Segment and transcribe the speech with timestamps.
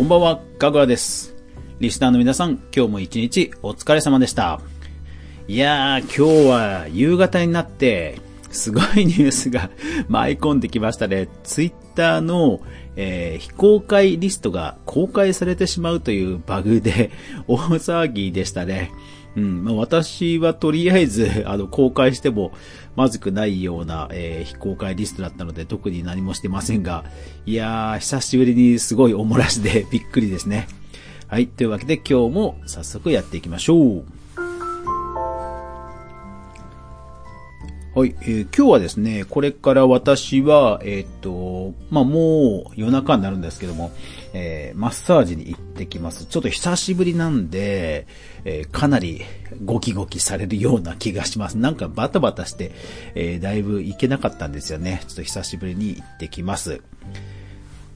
[0.00, 1.36] こんばんは、かぐわです。
[1.78, 4.62] リスナーの皆さん、今日も一日お疲れ様でした。
[5.46, 8.18] いやー、今日は夕方になって、
[8.50, 9.68] すごいニュースが
[10.08, 11.28] 舞い込んできましたね。
[11.42, 12.62] ツイッターの、
[12.96, 17.10] えー非公開リストが公開されてしまうというバグで
[17.46, 18.92] 大騒ぎでしたね。
[19.36, 22.52] うん、まあ、私はとりあえず、 あの、公開しても
[22.96, 27.04] まずくないような、えー非公開リストだったので特に何もしてませんが、
[27.46, 30.66] いやー、久しぶりにすごいおもらしで びっくりですね。
[31.28, 31.46] はい。
[31.46, 34.04] というわけで今日も早速やっていきましょう。
[37.92, 43.92] はい、えー今日はですね、これから私は、えーっと、まあ、もう夜中になるんですけども、
[44.32, 46.26] えーマッサージに行ってきます。
[46.26, 48.06] ちょっと久しぶりなんで、
[48.44, 49.22] えーかなり
[49.64, 51.56] ゴキゴキされるような気がします。
[51.56, 52.72] なんかバタバタして、
[53.14, 55.02] えーだいぶ行けなかったんですよね。
[55.08, 56.82] ちょっと久しぶりに行ってきます。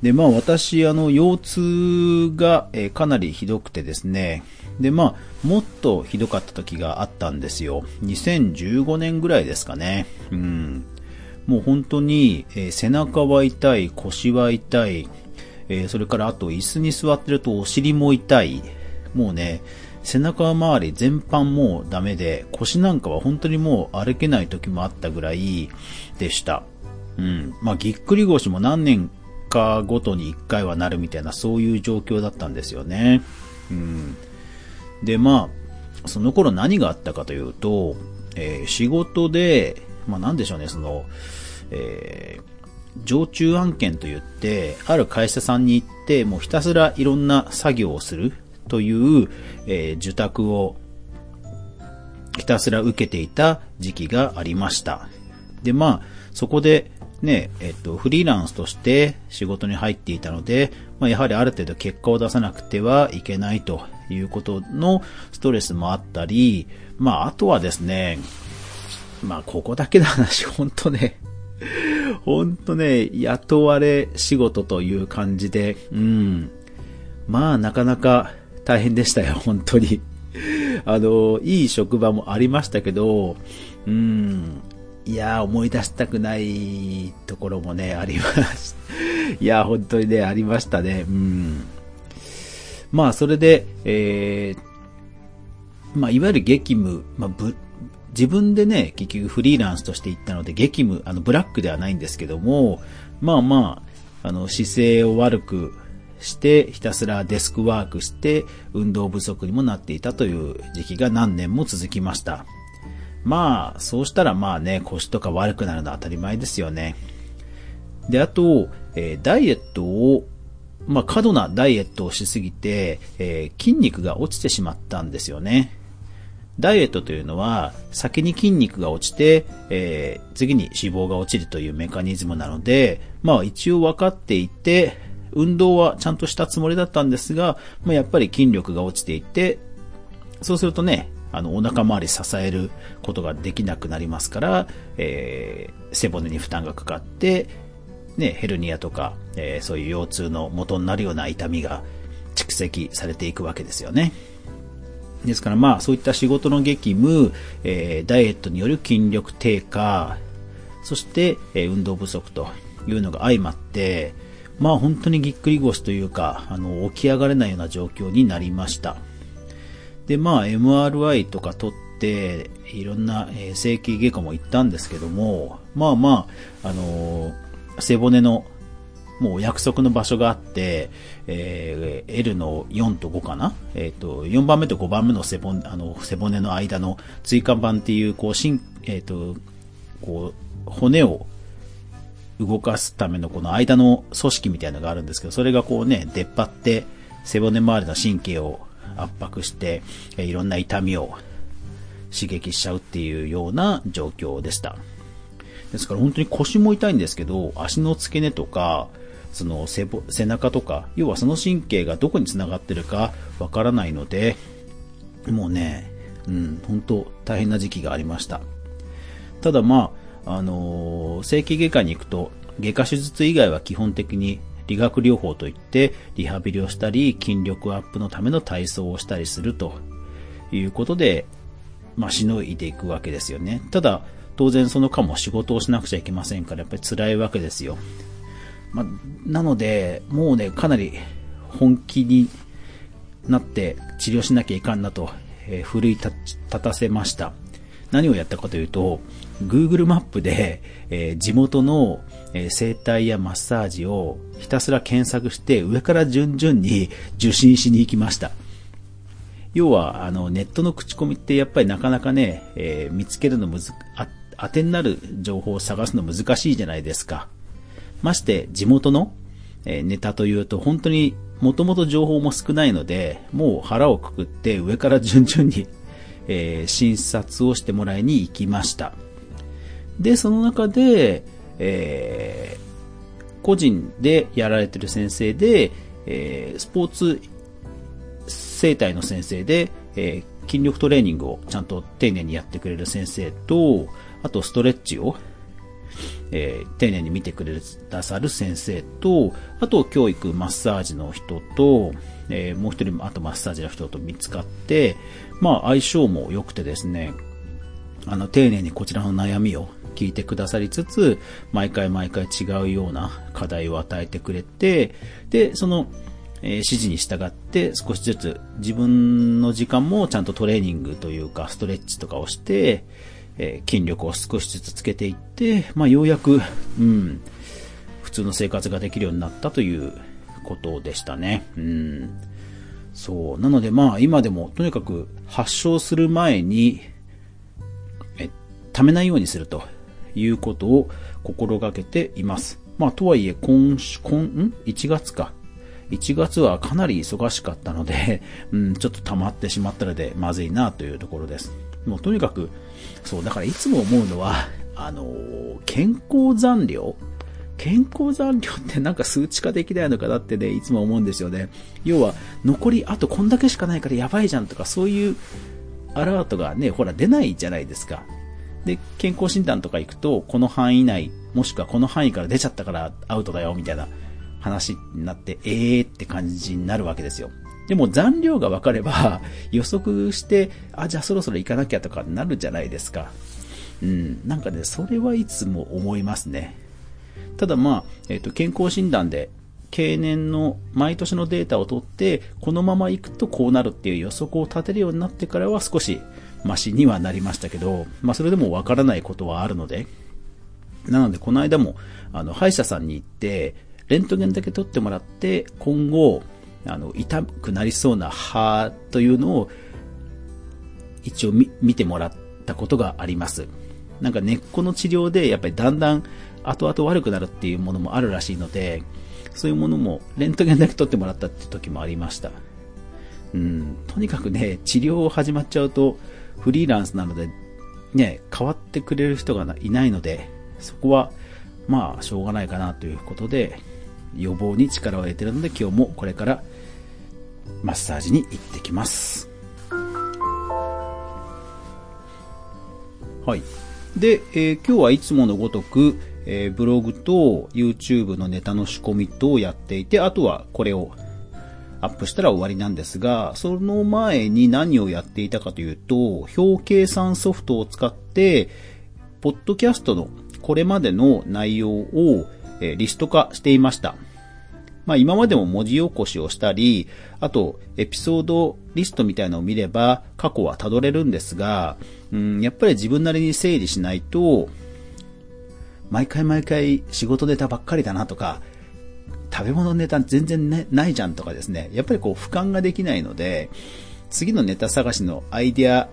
[0.03, 4.43] で、まあ私、あの、腰痛が、えーかなりひどくてですね。
[4.81, 7.85] で、まあ、もっとひどかった時があったんですよ。
[8.03, 10.07] 2015年ぐらいですかね。
[10.31, 10.85] うん。
[11.47, 15.09] もう本当に、えー背中は痛い、腰は痛い、
[15.69, 18.63] えーそれからあと椅子に座ってるとお尻も痛い。
[19.15, 19.63] もうね、
[20.03, 25.71] 背中周り全般もうダメで、腰なんかは本当にもう歩けない時もあったぐらい
[26.19, 26.65] でした。
[27.17, 27.55] うん。
[27.63, 29.11] まあ、ぎっくり腰も何年
[29.49, 33.23] かごとに1回はなるみたいな、そういう状況だったんですよね。
[33.71, 34.17] うん。
[35.05, 35.49] で、ま
[36.05, 37.97] あ、その頃何があったかというと、
[38.37, 41.05] えー仕事で、まあなんでしょうね、その、
[41.71, 42.54] えー
[43.05, 48.33] 常駐案件といって、ある会社さんに行って、もうひたすらいろんな作業をする
[48.69, 49.29] という、
[49.67, 50.77] えー受託を
[52.39, 55.09] ひたすら受けていた時期がありました。
[55.63, 56.01] で、まあ、
[56.33, 56.91] そこで、
[57.23, 66.67] ね、えっと、フリーランスとして仕事に入っていたので、まあ、やはりある程度結果を出さなくてはいけないということのストレスもあったり、
[66.99, 68.19] まあ、あとはですね、
[69.23, 71.19] まあ、ここだけの話、本当ね、
[72.25, 76.51] 本当ね、雇われ仕事という感じで、うん。
[77.29, 78.33] まあ、なかなか
[78.65, 80.01] 大変でしたよ、 本当に。
[80.85, 83.37] あの、いい職場もありましたけど、
[83.87, 84.61] うん。
[85.07, 88.77] いや、思い出したくないところもね、あります。
[89.41, 91.05] いや、本当にね、ありましたね。
[91.09, 91.65] うん。
[92.91, 97.55] まあ、それで、えー、まあ、いわゆる激務、まあ、ぶ、
[98.17, 102.81] 自分でね、結局フリーランスとして行ったので、激務、あの、ブラックではないんですけども、
[103.21, 103.83] まあま
[104.23, 105.75] あ、あの、姿勢を悪く
[106.21, 112.47] して、ひたすらデスクワークして、運動不足にもなっていたという時期が何年も続きました。
[113.25, 116.95] まあ、そうしたらまあね、腰とか悪くなるのは当たり前ですよね。
[118.09, 120.29] で、あと、えーダイエットを、
[120.87, 125.84] まあ、過度なダイエットをしすぎて、えー筋肉が落ちてしまったんですよね。
[126.61, 134.99] ダイエットというのは、先に筋肉が落ちて、えー次に脂肪が落ちるというメカニズムなので、まあ一応分かっていて、
[135.33, 139.59] 運動はちゃんとしたつもりだったんですが、まあやっぱり筋力が落ちていて、
[140.43, 142.71] そうするとね、あの、お腹周り支える
[143.03, 147.47] ことができなくなりますから、えー背骨に負担がかかって、
[148.17, 151.83] ね、ヘルニアとか、えーそういう腰痛の元になるような痛みが
[152.35, 154.13] 蓄積されていくわけですよね。
[155.25, 160.19] ですからまあそういった仕事の激務、えーダイエットによる筋力低下、
[160.83, 162.49] そして、えー運動不足と
[162.87, 164.15] いうのが相まって、
[164.59, 168.97] まあ本当にぎっくり腰というか、あの、起き上がれないような状況になりました。
[170.07, 176.29] で、まあ MRI とか取って、いろんな、えー整形外科も行ったんですけども、まあま
[176.63, 177.45] あ、あのー
[177.81, 178.45] 背骨の
[179.21, 180.91] もう約束の場所があって、
[181.27, 183.55] えー L の4と5かな？
[183.75, 189.37] えっ、と、4番目と5番目の背骨、あの、背骨の間の椎間板っていう、こう、しん、えっ、と、
[190.03, 190.33] こ
[190.67, 191.27] う、骨を
[192.41, 196.85] 動かすためのこの間の組織みたいなのがあるんですけど、それがこうね、出っ張って、
[197.25, 198.61] 背骨周りの神経を
[198.97, 199.83] 圧迫して、
[200.17, 201.17] えいろんな痛みを
[202.13, 204.77] 刺激しちゃうっていうような状況でした。
[205.73, 208.89] ですから本当に腰も痛いんですけど、足の付け根とか、
[209.35, 214.37] その背背中とか、要はその神経がどこに繋がってるかわからないので、
[215.29, 215.91] もうね、
[216.29, 218.41] うん、本当大変な時期がありました。
[219.43, 219.91] ただま
[220.25, 229.75] あ、あのー整形外科に行くと、外科手術以外は基本的に理学療法といって、リハビリをしたり、筋力アップのための体操をしたりすると
[230.53, 231.27] いうことで、
[231.97, 233.63] まあ、しのいでいくわけですよね。
[233.71, 234.03] ただ、
[234.37, 237.77] 当然その間も仕事をしなくちゃいけませんから、やっぱり辛いわけですよ。
[238.75, 238.87] まあ、
[239.25, 240.93] なので、もうね、かなり
[241.49, 242.29] 本気に
[243.29, 245.11] なって治療しなきゃいかんなと、
[245.49, 246.13] えー、奮い立
[246.49, 247.33] たせました。
[247.93, 249.01] 何をやったかというと、
[249.45, 250.61] Google マップで、
[250.91, 252.01] えー、地元の、
[252.33, 258.33] えー、整体やマッサージをひたすら検索して上から順々に受診しに行きました。
[259.55, 267.29] 要は、あの、ネットの口コミってやっぱりなかなかね、えー、見つけるのむず、あ、当てになる情報を探すの難しいじゃないですか。
[268.05, 269.15] まして、地元の、
[269.65, 275.67] ネタというと本当にもともと情報も少ないので、もう腹をくくって上から順々に、
[276.29, 278.93] え、診察をしてもらいに行きました。
[279.99, 281.25] で、その中で、
[281.59, 285.71] えー、個人でやられてる先生で、
[286.07, 287.21] えー、スポーツ
[288.27, 293.89] 生態の先生で、えー、筋力トレーニングをちゃんと丁寧にやってくれる先生と、
[294.23, 295.17] あとストレッチを、
[296.37, 301.93] えー、丁寧に見てくれださる先生と、あと教育、マッサージの人と、
[302.29, 304.97] えー、もう一人、あとマッサージの人と見つかって、
[305.41, 307.15] まあ相性も良くてですね、
[308.07, 311.19] あの、丁寧にこちらの悩みを聞いてくださりつつ、
[311.53, 314.93] 毎回毎回違うような課題を与えてくれて、
[315.31, 315.87] で、その、
[316.43, 322.85] え、指示に従って少しずつ自分の時間もちゃんとトレーニングというかストレッチとかをして、
[323.39, 326.41] えー、筋力を少しずつつけていって、まあ、ようやく、
[326.79, 327.21] うん、
[328.03, 329.93] 普通の生活ができるようになったという
[330.45, 331.45] ことでしたね。
[331.57, 332.21] うん。
[332.93, 333.41] そう。
[333.41, 336.81] なのでまあ今でもとにかく発症する前に、
[338.19, 338.31] え、
[338.73, 339.65] 溜めないようにすると
[340.15, 340.89] いうことを
[341.25, 342.61] 心がけています。
[342.79, 345.33] まあとはいえ今週、今、ん ?1 月か。
[345.91, 348.23] 1月はかなり忙しかったので、
[348.53, 351.53] うん、ちょっと溜まってしまったのでまずいなというところです。
[351.87, 352.51] もうとにかく、
[353.05, 355.07] そう、だからいつも思うのは、あの、
[355.67, 356.97] 健康残量
[357.57, 361.49] 健康残量ってなんか数値化できないのかなってね、いつも思うんですよね。
[361.85, 362.15] 要は、
[362.45, 365.17] 残りあとこんだけしかないからやばいじゃんとか、そういう
[365.95, 368.03] アラートがね、ほら出ないじゃないですか。
[368.65, 373.89] で、健康診断とか行くと、この範囲内、もしくはこの範囲から出ちゃったからアウトだよ、みたいな
[374.41, 377.31] 話になって、えーって感じになるわけですよ。
[377.69, 379.21] でも残量が分かれば
[379.53, 383.11] 予測して、あ、じゃあそろそろ行かなきゃとかなるじゃないですか。
[383.83, 384.21] うん。
[384.27, 386.55] なんかね、それはいつも思いますね。
[387.37, 389.31] ただまあ、えっ、と、健康診断で
[389.71, 396.01] 経年の毎年のデータを取って、このまま行くとこうなるっていう予測を立てるようになってからは少し
[396.45, 399.89] マシにはなりましたけど、まあそれでもわからないことはあるので、
[400.87, 401.75] なのでこの間も、
[402.13, 403.57] あの、歯医者さんに行って、
[403.89, 406.23] レントゲンだけ取ってもらって、今後、
[406.67, 409.51] あの、痛くなりそうな歯というのを、
[411.03, 412.13] 一応見てもらっ
[412.47, 413.47] たことがあります。
[414.01, 416.03] なんか根っこの治療で、やっぱりだんだん
[416.43, 418.83] 後々悪くなるっていうものもあるらしいので、
[419.35, 422.31] そういうものも、レントゲンだけ取ってもらったって時もありました。
[423.35, 425.99] うん、とにかくね、治療を始まっちゃうと、
[426.39, 427.29] フリーランスなので、
[427.93, 430.29] ね、変わってくれる人がいないので、
[430.61, 431.11] そこは、
[431.67, 433.59] まあ、しょうがないかなということで、
[434.17, 436.45] 予防に力を入れてるので、今日もこれから
[437.63, 439.29] マッサージに行ってきます。
[443.27, 443.43] はい。
[443.97, 450.91] で、えー、今日はいつものごとく、えー、ブログと YouTube のネタの仕込みとやっていて、あとはこれを
[451.81, 458.49] アップしたら終わりなんですが、その前に何をやっていたかというと、表計算ソフトを使って、
[459.21, 460.09] ポッドキャストの
[460.43, 462.27] これまでの内容を、
[462.61, 463.97] リスト化していました。
[464.87, 466.89] まあ今までも文字起こしをしたり、
[467.21, 471.77] あとエピソードリストみたいなのを見れば過去は辿れるんですが、
[472.13, 474.49] うん、やっぱり自分なりに整理しないと、
[475.91, 478.41] 毎回毎回仕事ネタばっかりだなとか、
[479.33, 483.51] 食べ物ネタ全然、ね、ないじゃんとかですね、やっぱりこう俯瞰ができないので、
[484.11, 485.89] 次のネタ探しのアイデア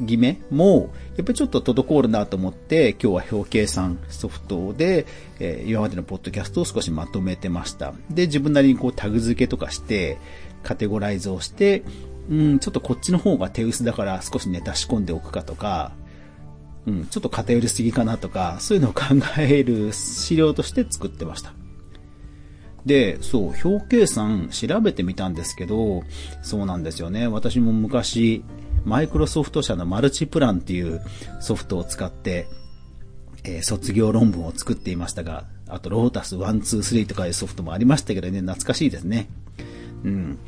[0.00, 5.06] 決めも、やっぱりちょっと滞るなと思って、今日は表計算ソフトで、
[5.40, 7.94] えー、今までのポッドキャストを少しまとめてました。
[8.10, 10.18] で、自分なりにこうタグ付けとかして、
[10.62, 11.82] カテゴライズをして、
[12.30, 15.92] うん、ちょっとこっちの方が手薄だから少しネタ仕込んでおくかとか、
[16.86, 19.02] うん、ちょっと偏りすぎかなとか、そういうのを考
[19.38, 21.52] える資料として作ってました。
[22.86, 26.02] で、そう、表計算調べてみたんですけど、
[26.42, 27.26] そうなんですよね。
[27.26, 28.42] 私も昔、
[28.84, 31.00] マイクロソフト社のマルチプランっていう
[31.40, 32.46] ソフトを使って、
[33.44, 39.28] えー、卒業論文を作っていましたが、あとロータス123とかいうソフトもありましたけどね、懐かしいですね。
[40.04, 40.38] うん。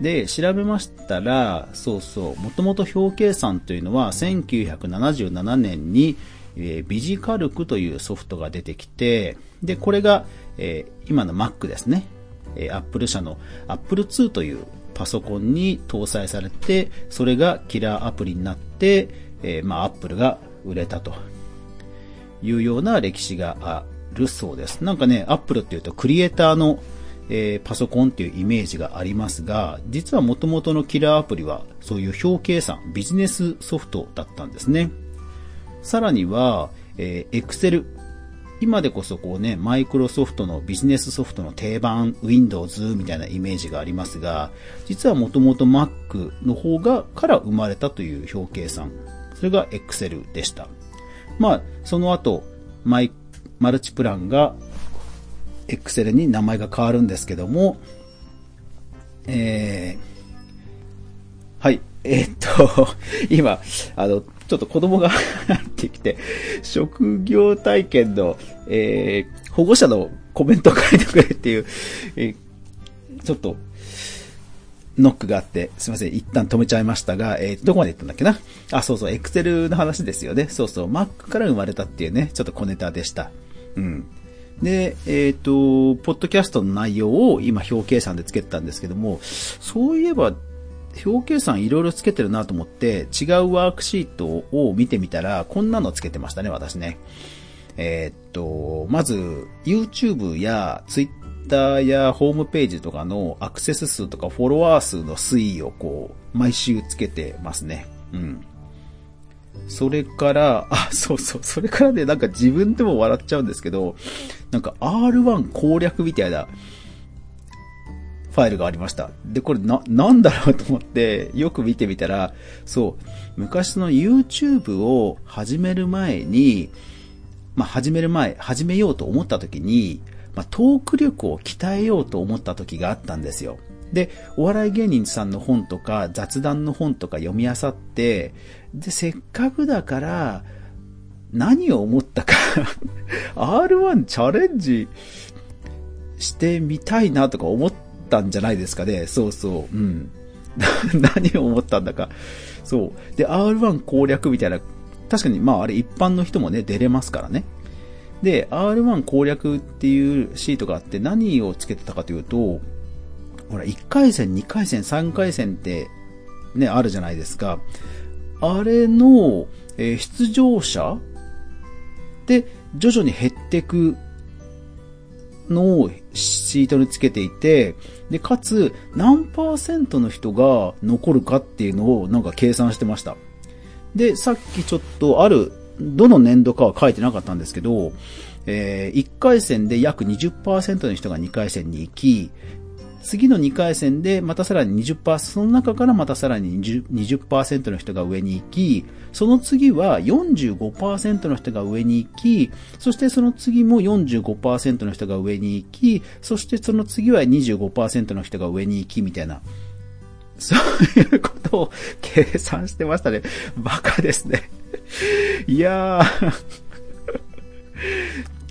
[0.00, 6.16] で、調べましたら、そうそう、もともと表計算というのは1977年に、
[6.56, 10.26] えー、ビジカルクというソフトが出てきて、で、これが、
[10.58, 12.04] えー、今の Mac ですね。
[12.56, 14.66] えー、Apple 社の Apple II という
[14.96, 19.08] パソコンに搭載されて、それがキラーアプリになって、
[19.42, 21.12] えー、まあ、Apple が売れたと
[22.42, 23.84] いうような歴史があ
[24.14, 24.82] るそうです。
[24.82, 26.80] なんかね、Apple っていうとクリエイターの
[27.28, 34.90] えー、パソコンっていうイメージがありますが、実は元々のキラーアプリはそういう表計算、ビジネスソフトだったんですね。
[35.82, 37.84] さらには、えー、Excel。
[38.60, 44.50] 今でこそこうね、マイクロソフトのビジネスソフトの定番、Windows みたいなイメージがありますが、
[44.86, 48.90] 実はもともと Mac の方が、から生まれたという表計算。
[49.34, 50.68] それが Excel でした。
[51.38, 52.44] まあ、その後、
[52.84, 53.12] マイ、
[53.58, 54.54] マルチプランが
[55.68, 57.76] Excel に名前が変わるんですけども、
[59.26, 62.88] えー、はい、えー、っと、
[63.28, 63.60] 今、
[63.96, 66.16] あの、ちょっと子供が 入ってきて、
[66.62, 68.36] 職業体験の、
[68.68, 71.66] えー、保護者のコメントを書いてくれっていう、
[72.16, 73.56] えー、ちょっと、
[74.98, 78.38] ノックがあって、すいません、一旦止めちゃいましたが、えー、どこまで行ったんだっけな？
[78.70, 80.48] あ、そうそう、エクセルの話ですよね。
[80.48, 83.30] そうそう、Mac から生まれたっていうね、ちょっと小ネタでした。
[83.76, 84.04] うん。
[84.62, 90.34] で、えっ、ー、と、ポッドキャストの内容を今表計算でつけてたんですけども、そういえば、
[91.04, 96.98] 表計算いろいろつけてるなと思って、違うワークシートを見てみたら、こんなのつけてましたね、私ね。
[97.76, 107.86] えっ、と、まず、YouTube や Twitter やホームページとかのアクセス数とかフォロワー数の推移をこう、毎週つけてますね。
[108.12, 108.44] うん。
[109.68, 113.96] それから、あ、そうそう、それからね、なんか自分でも笑っちゃうんですけど、
[114.50, 116.46] なんか R1 攻略みたいな
[118.36, 119.08] ファイルがありました。
[119.24, 122.34] で、これな、なんだろうと思って、よく見てみたら、
[122.66, 123.04] そう、
[123.38, 126.68] 昔の YouTube を始める前に、
[127.54, 130.02] まあ、始める前、始めようと思った時に、
[130.34, 133.56] まあ、トーク力を鍛えようと思った時があったんですよ。
[133.94, 138.34] で、お笑い芸人さんの本とか雑談の本とか読み漁って、
[138.74, 140.44] で、せっかくだから、
[141.32, 142.34] 何を思ったか
[143.34, 144.88] R1 チャレンジ
[146.18, 147.72] してみたいなとか思っ
[148.06, 149.06] ったんじゃないですかね。
[149.06, 149.76] そうそう。
[149.76, 150.10] うん。
[150.94, 152.08] 何を思ったんだか。
[152.64, 153.16] そう。
[153.16, 154.60] で、R1 攻略みたいな、
[155.08, 157.44] 確かにまああれ一般の人もね、出れますからね。
[158.22, 162.60] で、R1 攻略っていうシートがあって何をつけてたかというと、
[163.50, 165.88] ほら、1回戦、2回戦、3回戦って
[166.54, 167.60] ね、あるじゃないですか。
[168.40, 169.46] あれの、
[169.76, 170.98] えー、出場者
[172.26, 172.46] で
[172.76, 173.96] 徐々に減っていく
[175.48, 177.74] のをシートにつけていて、
[178.10, 183.16] で、かつ何パーセントの人が残るかっていうのをなんか計算してました。
[183.94, 187.92] で、さっきちょっとある、どの年度かは書いてなかったんですけど、
[188.46, 192.30] えー、1回戦で約20%の人が2回戦に行き、
[193.06, 209.40] 次の2回戦でまたさらに20%、その中からまたさらに 20%, 20の人が上に行き、その次は45%の人が上に行き、そしてその次も45%の人が上に行き、そしてその次は25%の人が上に行き、みたいな。
[210.40, 211.70] そういうことを
[212.02, 213.22] 計算してましたね。
[213.56, 214.50] バカですね。
[215.46, 216.32] いやー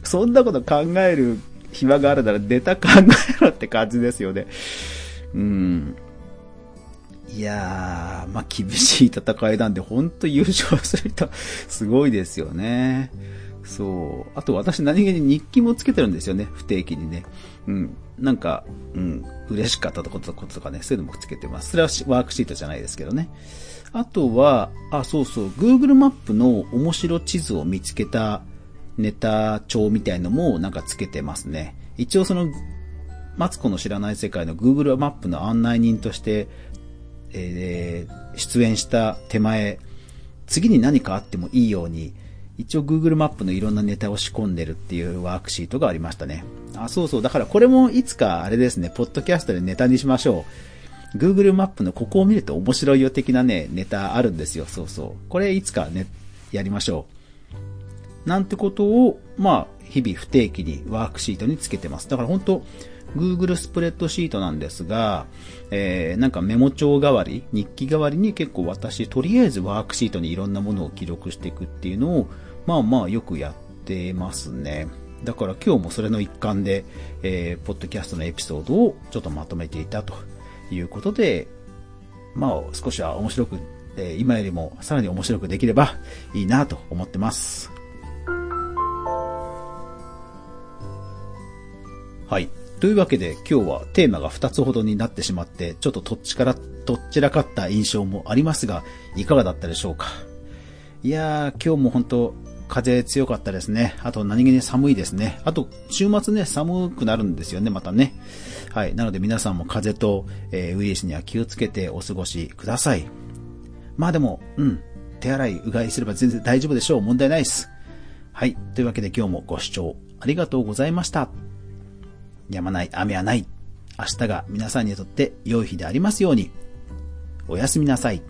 [0.04, 1.40] そんなこと考える
[1.76, 4.48] 暇があるならネタ考えろって感じですよね。
[5.34, 5.96] うん。
[7.30, 11.30] いやー、まあ、厳しい戦いなんで、ほんと優勝する人、
[11.68, 13.12] すごいですよね。
[13.66, 14.40] そう。
[14.40, 17.26] あと私何気に日記もつけてるんですよね、不定期にね。
[17.68, 17.98] うん。
[18.18, 18.64] なんか、
[18.94, 21.72] うん、嬉しかったとこととかね、そういうのもつけてます。
[21.72, 23.30] それはワークシートじゃないですけどね。
[23.92, 28.44] あとは、あ、そうそう、Google マップの面白地図を見つけた
[28.98, 31.76] ネタ帳みたいのもなんかつけてますね。
[31.98, 32.48] 一応その、
[33.38, 36.48] マツコの知らない世界の Google マップの案内人として、
[37.34, 39.80] えー、出演した手前、
[40.48, 42.14] 次に何かあってもいいように、
[42.58, 46.46] 一応 Google マップのいろんなネタを仕込んでるっていうワークシートがありましたね。
[46.76, 47.22] あ、そうそう。
[47.22, 50.46] だからこれもいつかあれですね、ポッドキャストでネタにしましょ
[51.14, 51.18] う。
[51.18, 54.66] Google マップのここを見ると面白いよ的なね、ネタあるんですよ。
[54.66, 55.30] そうそう。
[55.30, 56.08] これいつかね、
[56.52, 57.15] やりましょう。
[58.26, 62.10] なんてことを、まあ、日々不定期にワークシートにつけてます。
[62.10, 62.64] だから本当
[63.16, 65.26] Google スプレッドシートなんですが、
[65.72, 72.28] えー、なんかメモ帳代わり、日記代わりに結構私、とりあえずワークシートにいろんなものを記録していくっていうのを、
[72.66, 73.54] まあまあよくやっ
[73.86, 74.88] てますね。
[75.24, 76.84] だから今日もそれの一環で、
[77.24, 80.14] えー、ポッドキャストのエピソードをちょっとまとめていたと
[80.70, 81.48] いうことで、
[82.36, 83.60] まあ少しは面白く、
[83.96, 85.96] えー、今よりもさらに面白くできれば
[86.34, 87.85] いいなと思ってます。
[92.28, 92.50] はい。
[92.80, 98.84] というわけで今日はテーマが2つほどになってしまって、ちょっととっちから、とっちらかった印象もありますが、
[99.16, 100.08] いかがだったでしょうか？
[101.04, 102.36] いやー、今日も本当
[102.68, 103.96] 風強かったですね。
[104.04, 105.40] あと何気に寒いですね。
[105.46, 108.14] あと、週末ね、寒くなるんですよね、またね。
[108.72, 108.96] はい。
[108.96, 113.06] なので皆さんも風と、えー、ウイルスには気をつけてお過ごしください。
[113.98, 114.80] まあでも、うん。
[115.20, 117.02] 手洗い、うがいすれば全然大丈夫でしょう。
[117.02, 117.70] 問題ないです。
[118.34, 118.58] はい。
[118.74, 121.30] というわけで今日もご視聴ありがとうございました。
[122.50, 123.46] やまない雨はない。
[123.98, 126.52] 明日が皆さんにとって良い日でありますように。
[127.48, 128.22] おやすみなさい。